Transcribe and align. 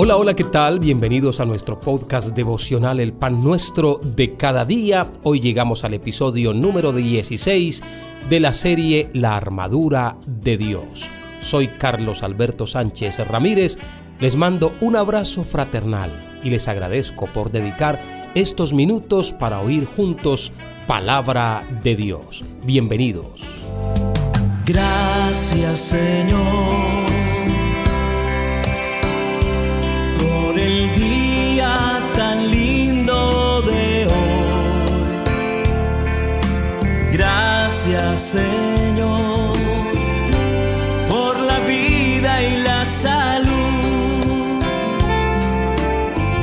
Hola, 0.00 0.16
hola, 0.16 0.34
¿qué 0.34 0.44
tal? 0.44 0.78
Bienvenidos 0.78 1.40
a 1.40 1.44
nuestro 1.44 1.80
podcast 1.80 2.28
devocional 2.28 3.00
El 3.00 3.12
Pan 3.12 3.42
Nuestro 3.42 3.98
de 4.00 4.36
cada 4.36 4.64
día. 4.64 5.10
Hoy 5.24 5.40
llegamos 5.40 5.82
al 5.82 5.92
episodio 5.92 6.54
número 6.54 6.92
16 6.92 7.82
de 8.30 8.38
la 8.38 8.52
serie 8.52 9.10
La 9.12 9.36
Armadura 9.36 10.16
de 10.24 10.56
Dios. 10.56 11.10
Soy 11.40 11.66
Carlos 11.66 12.22
Alberto 12.22 12.68
Sánchez 12.68 13.18
Ramírez. 13.26 13.76
Les 14.20 14.36
mando 14.36 14.72
un 14.80 14.94
abrazo 14.94 15.42
fraternal 15.42 16.12
y 16.44 16.50
les 16.50 16.68
agradezco 16.68 17.26
por 17.34 17.50
dedicar 17.50 18.00
estos 18.36 18.72
minutos 18.72 19.32
para 19.32 19.58
oír 19.58 19.84
juntos 19.84 20.52
palabra 20.86 21.66
de 21.82 21.96
Dios. 21.96 22.44
Bienvenidos. 22.64 23.64
Gracias 24.64 25.76
Señor 25.80 27.07
Señor 38.30 39.56
por 41.08 41.40
la 41.40 41.60
vida 41.60 42.42
y 42.44 42.62
la 42.62 42.84
salud. 42.84 44.62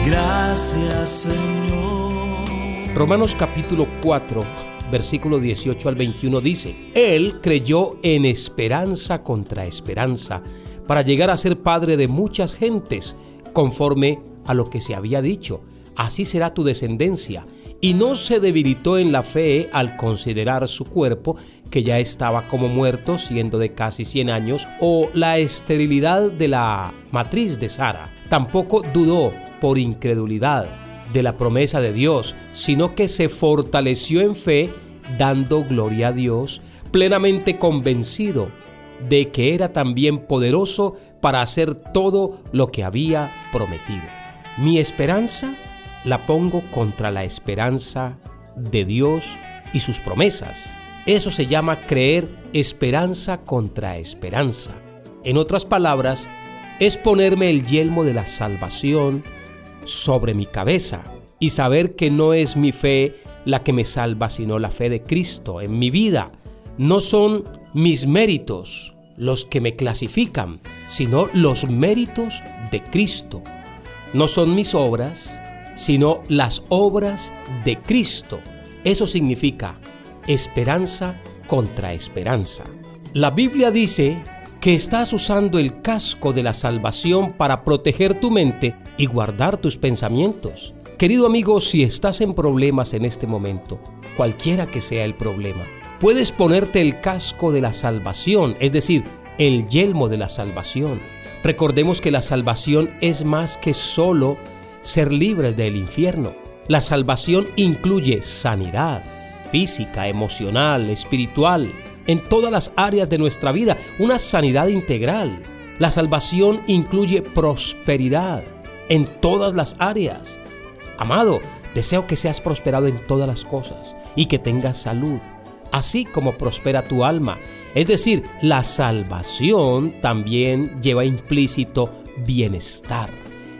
Gracias 0.04 1.10
Señor. 1.10 2.96
Romanos 2.96 3.36
capítulo 3.38 3.88
4 4.02 4.44
versículo 4.92 5.40
18 5.40 5.88
al 5.88 5.94
21 5.94 6.42
dice, 6.42 6.76
Él 6.96 7.40
creyó 7.40 7.98
en 8.02 8.26
esperanza 8.26 9.22
contra 9.22 9.68
esperanza 9.68 10.42
para 10.88 11.04
llegar 11.04 11.30
a 11.30 11.38
ser 11.38 11.62
padre 11.62 11.98
de 11.98 12.08
muchas 12.08 12.56
gentes 12.56 13.16
conforme 13.54 14.18
a 14.48 14.56
lo 14.56 14.72
que 14.72 14.82
se 14.82 14.96
había 14.96 15.22
dicho. 15.22 15.62
Así 15.96 16.26
será 16.26 16.52
tu 16.52 16.64
descendencia. 16.64 17.46
Y 17.82 17.94
no 17.94 18.16
se 18.16 18.40
debilitó 18.40 18.98
en 18.98 19.12
la 19.12 19.22
fe 19.22 19.70
al 19.72 19.96
considerar 19.98 20.68
su 20.68 20.86
cuerpo, 20.86 21.36
que 21.76 21.84
ya 21.84 22.00
estaba 22.00 22.48
como 22.48 22.70
muerto, 22.70 23.18
siendo 23.18 23.60
de 23.60 23.72
casi 23.72 24.06
100 24.06 24.30
años, 24.30 24.66
o 24.80 25.10
la 25.14 25.40
esterilidad 25.40 26.32
de 26.32 26.48
la 26.48 26.94
matriz 27.12 27.60
de 27.60 27.68
Sara. 27.68 28.10
Tampoco 28.30 28.82
dudó 28.94 29.34
por 29.60 29.78
incredulidad 29.78 30.70
de 31.12 31.22
la 31.22 31.36
promesa 31.36 31.82
de 31.82 31.92
Dios, 31.92 32.34
sino 32.54 32.96
que 32.96 33.10
se 33.10 33.28
fortaleció 33.28 34.22
en 34.22 34.38
fe, 34.38 34.70
dando 35.18 35.66
gloria 35.66 36.08
a 36.08 36.12
Dios, 36.14 36.62
plenamente 36.92 37.60
convencido 37.60 38.48
de 39.10 39.28
que 39.28 39.54
era 39.54 39.68
también 39.68 40.20
poderoso 40.20 40.96
para 41.20 41.42
hacer 41.42 41.76
todo 41.76 42.40
lo 42.54 42.72
que 42.72 42.86
había 42.86 43.30
prometido. 43.52 44.06
Mi 44.60 44.78
esperanza 44.78 45.54
la 46.06 46.26
pongo 46.26 46.62
contra 46.72 47.12
la 47.12 47.26
esperanza 47.26 48.18
de 48.56 48.86
Dios 48.86 49.36
y 49.74 49.82
sus 49.82 50.00
promesas. 50.00 50.70
Eso 51.06 51.30
se 51.30 51.46
llama 51.46 51.86
creer 51.86 52.28
esperanza 52.54 53.42
contra 53.44 53.98
esperanza. 53.98 54.74
En 55.24 55.38
otras 55.38 55.64
palabras, 55.64 56.28
es 56.80 56.98
ponerme 56.98 57.52
el 57.52 57.66
yelmo 57.66 58.04
de 58.04 58.14
la 58.14 58.26
salvación 58.26 59.24
sobre 59.84 60.34
mi 60.34 60.48
cabeza 60.48 61.04
y 61.40 61.50
saber 61.50 61.96
que 61.96 62.10
no 62.10 62.34
es 62.34 62.58
mi 62.58 62.72
fe 62.72 63.16
la 63.46 63.64
que 63.64 63.72
me 63.72 63.84
salva, 63.84 64.30
sino 64.30 64.58
la 64.58 64.72
fe 64.72 64.90
de 64.90 65.04
Cristo 65.04 65.62
en 65.62 65.78
mi 65.78 65.92
vida. 65.92 66.32
No 66.80 67.00
son 67.00 67.44
mis 67.76 68.08
méritos 68.08 68.96
los 69.16 69.46
que 69.46 69.62
me 69.62 69.76
clasifican, 69.76 70.60
sino 70.88 71.30
los 71.34 71.70
méritos 71.70 72.42
de 72.72 72.82
Cristo. 72.82 73.44
No 74.14 74.28
son 74.28 74.56
mis 74.56 74.74
obras, 74.74 75.38
sino 75.76 76.24
las 76.30 76.64
obras 76.70 77.32
de 77.64 77.78
Cristo. 77.78 78.40
Eso 78.84 79.06
significa 79.06 79.80
esperanza 80.28 81.22
contra 81.48 81.94
esperanza. 81.94 82.64
La 83.14 83.32
Biblia 83.32 83.72
dice 83.72 84.18
que 84.60 84.74
estás 84.74 85.14
usando 85.14 85.60
el 85.60 85.82
casco 85.82 86.34
de 86.34 86.44
la 86.44 86.54
salvación 86.54 87.34
para 87.34 87.64
proteger 87.64 88.20
tu 88.20 88.32
mente 88.32 88.76
y 88.98 89.06
guardar 89.06 89.58
tus 89.58 89.78
pensamientos. 89.78 90.74
Querido 90.98 91.28
amigo, 91.28 91.62
si 91.62 91.84
estás 91.84 92.22
en 92.22 92.34
problemas 92.34 92.94
en 92.94 93.06
este 93.06 93.28
momento, 93.28 93.80
cualquiera 94.18 94.66
que 94.66 94.82
sea 94.82 95.06
el 95.06 95.14
problema, 95.14 95.64
puedes 96.00 96.32
ponerte 96.32 96.82
el 96.82 97.00
casco 97.00 97.52
de 97.52 97.62
la 97.62 97.74
salvación, 97.74 98.56
es 98.60 98.72
decir, 98.72 99.04
el 99.38 99.68
yelmo 99.68 100.10
de 100.10 100.18
la 100.18 100.30
salvación. 100.30 101.00
Recordemos 101.44 102.02
que 102.02 102.12
la 102.12 102.22
salvación 102.22 102.90
es 103.02 103.24
más 103.24 103.58
que 103.58 103.74
solo 103.74 104.38
ser 104.82 105.14
libres 105.14 105.58
del 105.58 105.76
infierno. 105.76 106.34
La 106.68 106.82
salvación 106.82 107.46
incluye 107.56 108.22
sanidad 108.24 109.04
física, 109.56 110.10
emocional, 110.10 110.90
espiritual, 110.90 111.72
en 112.08 112.20
todas 112.28 112.52
las 112.52 112.74
áreas 112.76 113.10
de 113.10 113.18
nuestra 113.18 113.54
vida, 113.54 113.78
una 114.00 114.20
sanidad 114.20 114.68
integral. 114.68 115.32
La 115.80 115.92
salvación 115.92 116.60
incluye 116.68 117.22
prosperidad 117.22 118.44
en 118.90 119.06
todas 119.06 119.56
las 119.56 119.78
áreas. 119.80 120.38
Amado, 120.98 121.40
deseo 121.74 122.06
que 122.06 122.18
seas 122.18 122.42
prosperado 122.42 122.88
en 122.88 122.98
todas 123.08 123.30
las 123.30 123.46
cosas 123.46 123.96
y 124.18 124.26
que 124.26 124.40
tengas 124.40 124.78
salud, 124.78 125.22
así 125.72 126.04
como 126.04 126.34
prospera 126.34 126.82
tu 126.82 127.06
alma. 127.06 127.38
Es 127.76 127.88
decir, 127.88 128.24
la 128.42 128.62
salvación 128.62 129.94
también 130.02 130.82
lleva 130.82 131.06
implícito 131.06 131.90
bienestar, 132.26 133.10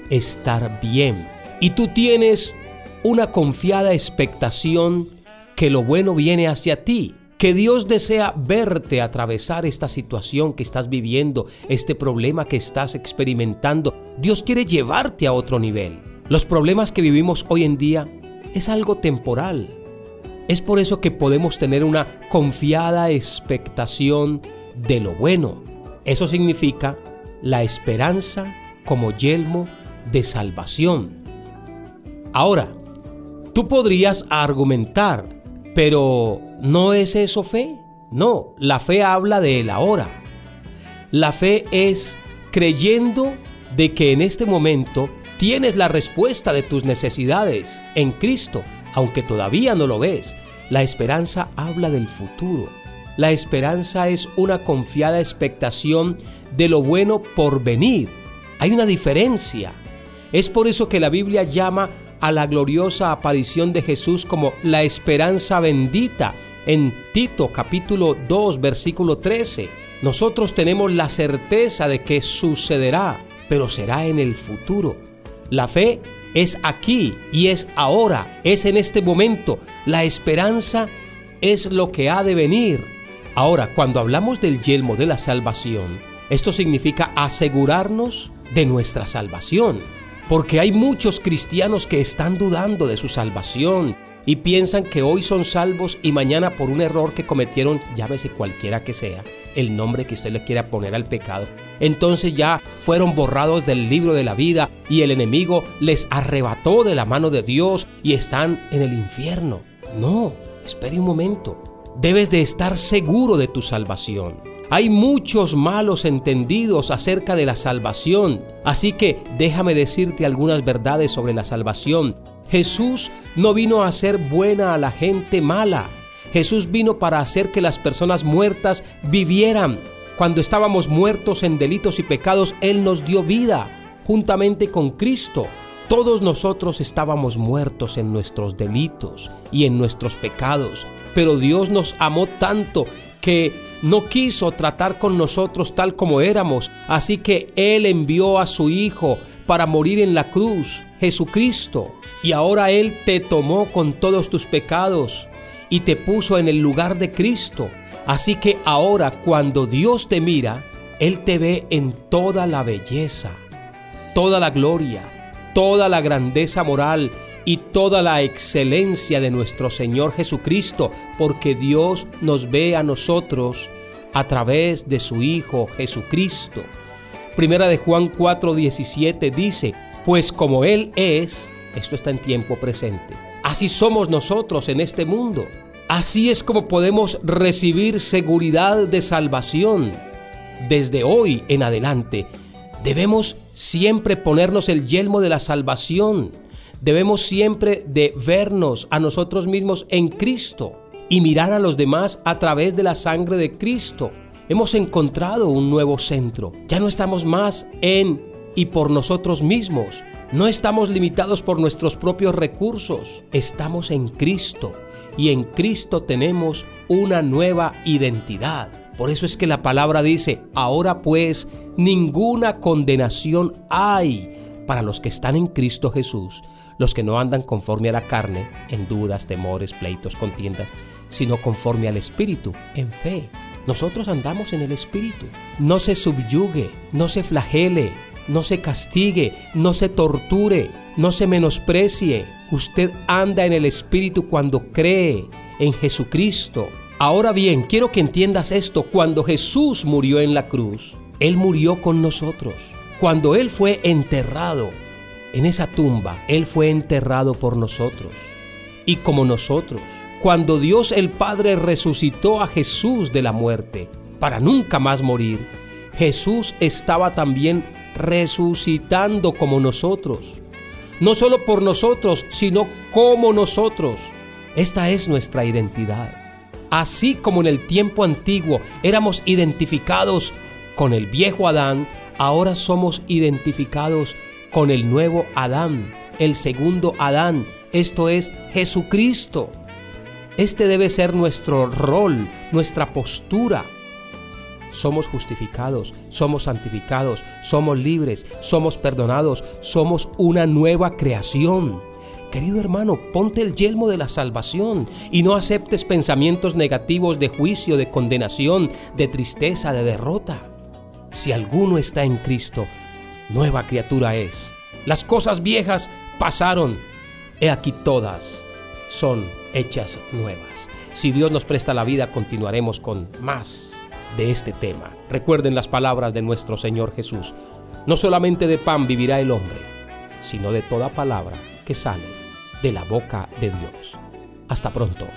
estar 0.10 0.82
bien. 0.82 1.26
Y 1.62 1.70
tú 1.70 1.88
tienes 1.88 2.54
una 3.02 3.32
confiada 3.32 3.94
expectación 3.94 5.15
que 5.56 5.70
lo 5.70 5.84
bueno 5.84 6.16
viene 6.16 6.48
hacia 6.48 6.84
ti, 6.84 7.16
que 7.38 7.54
Dios 7.54 7.88
desea 7.88 8.34
verte 8.36 9.02
atravesar 9.02 9.66
esta 9.66 9.88
situación 9.88 10.54
que 10.54 10.64
estás 10.64 10.90
viviendo, 10.90 11.46
este 11.70 11.96
problema 11.96 12.46
que 12.46 12.58
estás 12.58 12.96
experimentando. 12.96 13.94
Dios 14.18 14.44
quiere 14.44 14.66
llevarte 14.66 15.28
a 15.28 15.34
otro 15.34 15.60
nivel. 15.60 16.00
Los 16.30 16.46
problemas 16.46 16.92
que 16.92 17.02
vivimos 17.02 17.46
hoy 17.50 17.64
en 17.64 17.78
día 17.78 18.06
es 18.54 18.70
algo 18.70 18.98
temporal, 18.98 19.68
es 20.48 20.62
por 20.62 20.78
eso 20.80 21.02
que 21.02 21.10
podemos 21.10 21.58
tener 21.58 21.84
una 21.84 22.06
confiada 22.30 23.10
expectación 23.10 24.42
de 24.76 25.00
lo 25.00 25.16
bueno. 25.16 25.64
Eso 26.06 26.28
significa 26.28 27.00
la 27.42 27.64
esperanza 27.64 28.54
como 28.86 29.12
yelmo 29.12 29.66
de 30.12 30.24
salvación. 30.24 31.24
Ahora, 32.32 32.68
tú 33.54 33.68
podrías 33.68 34.28
argumentar, 34.30 35.28
pero 35.76 36.42
¿no 36.62 36.94
es 36.94 37.16
eso 37.16 37.44
fe? 37.44 37.76
No, 38.10 38.56
la 38.58 38.80
fe 38.80 39.04
habla 39.04 39.42
de 39.42 39.60
el 39.60 39.70
ahora. 39.70 40.08
La 41.12 41.32
fe 41.32 41.66
es 41.72 42.18
creyendo 42.52 43.36
de 43.76 43.94
que 43.94 44.12
en 44.12 44.22
este 44.22 44.48
momento 44.48 45.10
tienes 45.38 45.76
la 45.76 45.88
respuesta 45.88 46.54
de 46.54 46.64
tus 46.64 46.86
necesidades 46.86 47.80
en 47.94 48.12
Cristo 48.12 48.64
aunque 48.96 49.22
todavía 49.22 49.76
no 49.76 49.86
lo 49.86 50.00
ves. 50.00 50.36
La 50.72 50.82
esperanza 50.82 51.50
habla 51.56 51.92
del 51.92 52.08
futuro. 52.08 52.68
La 53.18 53.32
esperanza 53.32 54.10
es 54.10 54.30
una 54.36 54.64
confiada 54.64 55.20
expectación 55.20 56.18
de 56.58 56.70
lo 56.70 56.82
bueno 56.82 57.22
por 57.22 57.64
venir. 57.64 58.10
Hay 58.60 58.72
una 58.72 58.86
diferencia. 58.86 59.74
Es 60.32 60.50
por 60.50 60.68
eso 60.68 60.90
que 60.90 61.00
la 61.00 61.10
Biblia 61.10 61.44
llama 61.44 61.90
a 62.20 62.32
la 62.32 62.48
gloriosa 62.48 63.12
aparición 63.12 63.74
de 63.74 63.82
Jesús 63.82 64.26
como 64.26 64.54
la 64.64 64.84
esperanza 64.84 65.60
bendita 65.60 66.34
en 66.66 66.94
Tito 67.14 67.50
capítulo 67.50 68.16
2 68.28 68.62
versículo 68.62 69.18
13. 69.18 69.70
Nosotros 70.02 70.54
tenemos 70.54 70.94
la 70.94 71.10
certeza 71.10 71.88
de 71.88 72.02
que 72.02 72.22
sucederá, 72.22 73.24
pero 73.50 73.70
será 73.70 74.06
en 74.06 74.20
el 74.20 74.36
futuro. 74.36 74.96
La 75.50 75.68
fe 75.68 76.02
es 76.34 76.60
aquí 76.64 77.16
y 77.32 77.48
es 77.48 77.68
ahora, 77.76 78.42
es 78.44 78.66
en 78.66 78.78
este 78.78 79.02
momento. 79.02 79.58
La 79.86 80.04
esperanza 80.04 80.88
es 81.42 81.72
lo 81.72 81.92
que 81.92 82.10
ha 82.10 82.24
de 82.24 82.36
venir. 82.36 82.86
Ahora, 83.36 83.70
cuando 83.74 84.00
hablamos 84.00 84.42
del 84.42 84.62
yelmo 84.62 84.96
de 84.96 85.06
la 85.06 85.18
salvación, 85.18 86.00
esto 86.30 86.52
significa 86.52 87.12
asegurarnos 87.16 88.32
de 88.54 88.66
nuestra 88.66 89.06
salvación. 89.08 89.80
Porque 90.30 90.60
hay 90.60 90.72
muchos 90.72 91.20
cristianos 91.20 91.86
que 91.86 92.02
están 92.02 92.38
dudando 92.38 92.88
de 92.88 92.98
su 92.98 93.08
salvación 93.08 93.96
y 94.26 94.38
piensan 94.38 94.84
que 94.84 95.04
hoy 95.04 95.22
son 95.22 95.46
salvos 95.46 96.00
y 96.02 96.12
mañana 96.12 96.50
por 96.50 96.70
un 96.72 96.82
error 96.82 97.14
que 97.14 97.28
cometieron, 97.28 97.80
llámese 97.96 98.30
cualquiera 98.30 98.84
que 98.84 98.94
sea, 98.94 99.24
el 99.56 99.76
nombre 99.76 100.06
que 100.06 100.16
usted 100.16 100.32
le 100.32 100.44
quiera 100.44 100.66
poner 100.66 100.96
al 100.96 101.06
pecado, 101.06 101.46
entonces 101.80 102.34
ya 102.34 102.60
fueron 102.80 103.14
borrados 103.14 103.68
del 103.68 103.88
libro 103.88 104.14
de 104.14 104.24
la 104.24 104.34
vida 104.34 104.72
y 104.90 105.02
el 105.02 105.12
enemigo 105.12 105.64
les 105.80 106.08
arrebató 106.10 106.84
de 106.84 106.96
la 106.96 107.06
mano 107.06 107.30
de 107.30 107.44
Dios 107.44 107.88
y 108.02 108.14
están 108.14 108.60
en 108.72 108.82
el 108.82 108.94
infierno. 108.94 109.62
No, 110.00 110.34
espere 110.66 111.00
un 111.00 111.06
momento. 111.06 111.94
Debes 112.02 112.32
de 112.32 112.42
estar 112.42 112.78
seguro 112.78 113.38
de 113.38 113.48
tu 113.48 113.62
salvación. 113.62 114.55
Hay 114.70 114.90
muchos 114.90 115.56
malos 115.56 116.06
entendidos 116.06 116.90
acerca 116.90 117.36
de 117.36 117.46
la 117.46 117.56
salvación, 117.56 118.44
así 118.64 118.94
que 118.94 119.20
déjame 119.38 119.76
decirte 119.76 120.26
algunas 120.26 120.66
verdades 120.66 121.12
sobre 121.12 121.34
la 121.34 121.44
salvación. 121.44 122.16
Jesús 122.50 123.12
no 123.36 123.54
vino 123.54 123.84
a 123.84 123.88
hacer 123.88 124.18
buena 124.18 124.74
a 124.74 124.78
la 124.78 124.92
gente 124.92 125.42
mala. 125.42 125.86
Jesús 126.34 126.72
vino 126.72 126.98
para 126.98 127.20
hacer 127.20 127.52
que 127.52 127.62
las 127.62 127.80
personas 127.80 128.24
muertas 128.24 128.84
vivieran. 129.04 129.78
Cuando 130.18 130.42
estábamos 130.42 130.88
muertos 130.88 131.44
en 131.44 131.60
delitos 131.60 132.00
y 132.00 132.04
pecados, 132.04 132.56
Él 132.62 132.84
nos 132.84 133.06
dio 133.06 133.24
vida 133.24 133.68
juntamente 134.06 134.70
con 134.70 134.92
Cristo. 134.92 135.46
Todos 135.88 136.22
nosotros 136.22 136.82
estábamos 136.82 137.38
muertos 137.38 137.98
en 137.98 138.12
nuestros 138.12 138.58
delitos 138.58 139.30
y 139.52 139.66
en 139.66 139.78
nuestros 139.78 140.16
pecados, 140.16 140.88
pero 141.14 141.38
Dios 141.38 141.70
nos 141.70 141.96
amó 142.00 142.26
tanto 142.26 142.86
que 143.26 143.52
no 143.82 144.08
quiso 144.08 144.52
tratar 144.52 145.00
con 145.00 145.18
nosotros 145.18 145.74
tal 145.74 145.96
como 145.96 146.22
éramos, 146.22 146.70
así 146.88 147.18
que 147.18 147.48
Él 147.56 147.88
envió 147.88 148.38
a 148.38 148.46
su 148.46 148.70
Hijo 148.70 149.18
para 149.48 149.66
morir 149.66 149.98
en 149.98 150.14
la 150.14 150.30
cruz, 150.30 150.84
Jesucristo, 151.00 151.96
y 152.22 152.34
ahora 152.34 152.70
Él 152.70 152.96
te 153.04 153.20
tomó 153.20 153.66
con 153.72 153.94
todos 153.94 154.30
tus 154.30 154.46
pecados 154.46 155.28
y 155.72 155.80
te 155.80 155.96
puso 155.96 156.38
en 156.38 156.48
el 156.48 156.60
lugar 156.60 157.00
de 157.00 157.12
Cristo. 157.12 157.68
Así 158.06 158.36
que 158.36 158.60
ahora 158.64 159.10
cuando 159.10 159.66
Dios 159.66 160.08
te 160.08 160.22
mira, 160.22 160.64
Él 161.00 161.22
te 161.22 161.40
ve 161.40 161.66
en 161.72 161.94
toda 161.94 162.46
la 162.46 162.62
belleza, 162.62 163.32
toda 164.14 164.40
la 164.40 164.52
gloria, 164.52 165.02
toda 165.56 165.90
la 165.90 166.00
grandeza 166.02 166.64
moral 166.64 167.10
y 167.46 167.58
toda 167.58 168.02
la 168.02 168.22
excelencia 168.24 169.22
de 169.22 169.32
nuestro 169.32 169.70
Señor 169.70 170.12
Jesucristo, 170.12 170.92
porque 171.18 171.56
Dios 171.56 172.08
nos 172.22 172.50
ve 172.50 172.76
a 172.76 172.84
nosotros 172.84 173.70
a 174.14 174.26
través 174.26 174.90
de 174.90 175.00
su 175.00 175.22
Hijo 175.22 175.68
Jesucristo. 175.78 176.64
Primera 177.36 177.68
de 177.68 177.78
Juan 177.78 178.12
4:17 178.12 179.34
dice, 179.34 179.74
pues 180.06 180.32
como 180.32 180.66
Él 180.66 180.92
es, 180.96 181.50
esto 181.76 181.96
está 181.96 182.10
en 182.10 182.18
tiempo 182.18 182.56
presente, 182.56 183.14
así 183.44 183.70
somos 183.70 184.10
nosotros 184.10 184.70
en 184.70 184.82
este 184.82 185.06
mundo. 185.06 185.46
Así 185.88 186.32
es 186.32 186.44
como 186.44 186.68
podemos 186.68 187.20
recibir 187.24 188.00
seguridad 188.00 188.88
de 188.88 189.04
salvación. 189.04 189.92
Desde 190.68 191.04
hoy 191.04 191.44
en 191.48 191.62
adelante, 191.62 192.26
debemos 192.84 193.36
siempre 193.54 194.18
ponernos 194.18 194.68
el 194.70 194.88
yelmo 194.88 195.22
de 195.22 195.30
la 195.30 195.40
salvación. 195.40 196.32
Debemos 196.86 197.22
siempre 197.22 197.84
de 197.88 198.14
vernos 198.28 198.88
a 198.92 199.00
nosotros 199.00 199.48
mismos 199.48 199.88
en 199.90 200.08
Cristo 200.08 200.74
y 201.10 201.20
mirar 201.20 201.52
a 201.52 201.58
los 201.58 201.78
demás 201.78 202.20
a 202.26 202.38
través 202.38 202.76
de 202.76 202.84
la 202.84 202.94
sangre 202.94 203.38
de 203.38 203.50
Cristo. 203.50 204.12
Hemos 204.50 204.76
encontrado 204.76 205.50
un 205.50 205.72
nuevo 205.72 205.98
centro. 205.98 206.52
Ya 206.68 206.80
no 206.80 206.88
estamos 206.88 207.26
más 207.26 207.66
en 207.82 208.22
y 208.54 208.68
por 208.68 208.92
nosotros 208.92 209.42
mismos. 209.42 210.04
No 210.32 210.46
estamos 210.46 210.90
limitados 210.90 211.42
por 211.42 211.60
nuestros 211.60 211.96
propios 211.96 212.36
recursos. 212.36 213.24
Estamos 213.32 213.90
en 213.90 214.08
Cristo 214.08 214.72
y 215.18 215.30
en 215.30 215.44
Cristo 215.44 216.04
tenemos 216.04 216.68
una 216.88 217.24
nueva 217.24 217.74
identidad. 217.86 218.70
Por 218.96 219.10
eso 219.10 219.26
es 219.26 219.38
que 219.38 219.48
la 219.48 219.64
palabra 219.64 220.04
dice, 220.04 220.44
ahora 220.54 221.02
pues 221.02 221.48
ninguna 221.78 222.60
condenación 222.60 223.54
hay 223.72 224.30
para 224.66 224.82
los 224.82 225.00
que 225.00 225.10
están 225.10 225.36
en 225.36 225.48
Cristo 225.48 225.92
Jesús, 225.92 226.44
los 226.78 226.94
que 226.94 227.04
no 227.04 227.20
andan 227.20 227.42
conforme 227.42 227.90
a 227.90 227.94
la 227.94 228.02
carne, 228.02 228.48
en 228.70 228.88
dudas, 228.88 229.26
temores, 229.26 229.74
pleitos, 229.74 230.16
contiendas, 230.16 230.68
sino 231.10 231.42
conforme 231.42 231.88
al 231.88 231.98
Espíritu, 231.98 232.54
en 232.76 232.92
fe. 232.92 233.30
Nosotros 233.68 234.08
andamos 234.08 234.54
en 234.54 234.62
el 234.62 234.72
Espíritu. 234.72 235.26
No 235.60 235.80
se 235.80 235.96
subyugue, 235.96 236.70
no 236.92 237.08
se 237.08 237.24
flagele, 237.24 237.92
no 238.28 238.44
se 238.44 238.62
castigue, 238.62 239.34
no 239.54 239.74
se 239.74 239.90
torture, 239.90 240.70
no 240.98 241.12
se 241.12 241.28
menosprecie. 241.28 242.26
Usted 242.52 242.92
anda 243.08 243.46
en 243.46 243.54
el 243.54 243.66
Espíritu 243.66 244.28
cuando 244.28 244.72
cree 244.72 245.26
en 245.60 245.74
Jesucristo. 245.74 246.68
Ahora 247.00 247.34
bien, 247.34 247.64
quiero 247.64 247.92
que 247.92 248.00
entiendas 248.00 248.52
esto. 248.52 248.84
Cuando 248.84 249.24
Jesús 249.24 249.86
murió 249.86 250.20
en 250.20 250.34
la 250.34 250.48
cruz, 250.48 250.98
Él 251.20 251.38
murió 251.38 251.82
con 251.82 252.02
nosotros. 252.02 252.74
Cuando 253.00 253.36
Él 253.36 253.50
fue 253.50 253.82
enterrado 253.84 254.72
en 255.34 255.46
esa 255.46 255.68
tumba, 255.68 256.24
Él 256.28 256.46
fue 256.46 256.70
enterrado 256.70 257.34
por 257.34 257.58
nosotros. 257.58 258.30
Y 258.86 258.98
como 258.98 259.26
nosotros, 259.26 259.82
cuando 260.22 260.60
Dios 260.60 260.92
el 260.92 261.10
Padre 261.10 261.56
resucitó 261.56 262.42
a 262.42 262.48
Jesús 262.48 263.12
de 263.12 263.22
la 263.22 263.34
muerte 263.34 263.90
para 264.20 264.40
nunca 264.40 264.80
más 264.80 265.02
morir, 265.02 265.46
Jesús 265.98 266.56
estaba 266.60 267.14
también 267.16 267.66
resucitando 267.96 269.34
como 269.34 269.60
nosotros. 269.60 270.42
No 271.00 271.16
solo 271.16 271.44
por 271.46 271.62
nosotros, 271.62 272.26
sino 272.30 272.68
como 272.92 273.34
nosotros. 273.34 274.00
Esta 274.56 274.90
es 274.90 275.10
nuestra 275.10 275.44
identidad. 275.44 276.26
Así 276.70 277.16
como 277.16 277.42
en 277.42 277.48
el 277.48 277.68
tiempo 277.68 278.04
antiguo 278.04 278.62
éramos 278.84 279.22
identificados 279.26 280.34
con 280.76 280.94
el 280.94 281.06
viejo 281.08 281.48
Adán, 281.48 281.88
ahora 282.18 282.56
somos 282.56 283.02
identificados 283.08 284.16
con 284.52 284.72
el 284.72 284.90
nuevo 284.90 285.26
Adán, 285.36 285.94
el 286.20 286.36
segundo 286.36 286.94
Adán, 287.00 287.46
esto 287.72 288.10
es 288.10 288.32
Jesucristo. 288.54 289.50
Este 290.38 290.68
debe 290.68 290.90
ser 290.90 291.14
nuestro 291.14 291.68
rol, 291.68 292.28
nuestra 292.52 292.92
postura 292.92 293.64
somos 294.76 295.08
justificados, 295.08 295.94
somos 296.10 296.44
santificados, 296.44 297.24
somos 297.42 297.78
libres, 297.78 298.26
somos 298.42 298.78
perdonados, 298.78 299.44
somos 299.62 300.10
una 300.18 300.46
nueva 300.46 300.98
creación. 300.98 301.82
Querido 302.32 302.60
hermano, 302.60 303.00
ponte 303.14 303.42
el 303.42 303.56
yelmo 303.56 303.88
de 303.88 303.98
la 303.98 304.10
salvación 304.10 304.88
y 305.12 305.24
no 305.24 305.36
aceptes 305.36 305.86
pensamientos 305.86 306.56
negativos 306.56 307.20
de 307.20 307.30
juicio, 307.30 307.78
de 307.78 307.90
condenación, 307.90 308.70
de 308.98 309.08
tristeza, 309.08 309.72
de 309.72 309.84
derrota. 309.84 310.55
Si 311.16 311.32
alguno 311.32 311.78
está 311.78 312.04
en 312.04 312.18
Cristo, 312.18 312.68
nueva 313.30 313.66
criatura 313.66 314.16
es. 314.16 314.52
Las 314.86 315.06
cosas 315.06 315.42
viejas 315.42 315.90
pasaron, 316.20 316.78
he 317.40 317.50
aquí 317.50 317.72
todas 317.72 318.42
son 318.90 319.26
hechas 319.54 319.98
nuevas. 320.12 320.68
Si 320.92 321.14
Dios 321.14 321.32
nos 321.32 321.46
presta 321.46 321.74
la 321.74 321.86
vida, 321.86 322.12
continuaremos 322.12 322.82
con 322.82 323.08
más 323.22 323.78
de 324.18 324.30
este 324.30 324.52
tema. 324.52 324.92
Recuerden 325.10 325.56
las 325.56 325.70
palabras 325.70 326.14
de 326.14 326.22
nuestro 326.22 326.58
Señor 326.58 326.94
Jesús. 326.94 327.34
No 327.88 327.96
solamente 327.96 328.46
de 328.46 328.58
pan 328.58 328.86
vivirá 328.86 329.22
el 329.22 329.32
hombre, 329.32 329.62
sino 330.22 330.52
de 330.52 330.64
toda 330.64 330.90
palabra 330.90 331.38
que 331.66 331.76
sale 331.76 332.04
de 332.62 332.74
la 332.74 332.84
boca 332.84 333.30
de 333.40 333.52
Dios. 333.52 333.98
Hasta 334.50 334.70
pronto. 334.70 335.08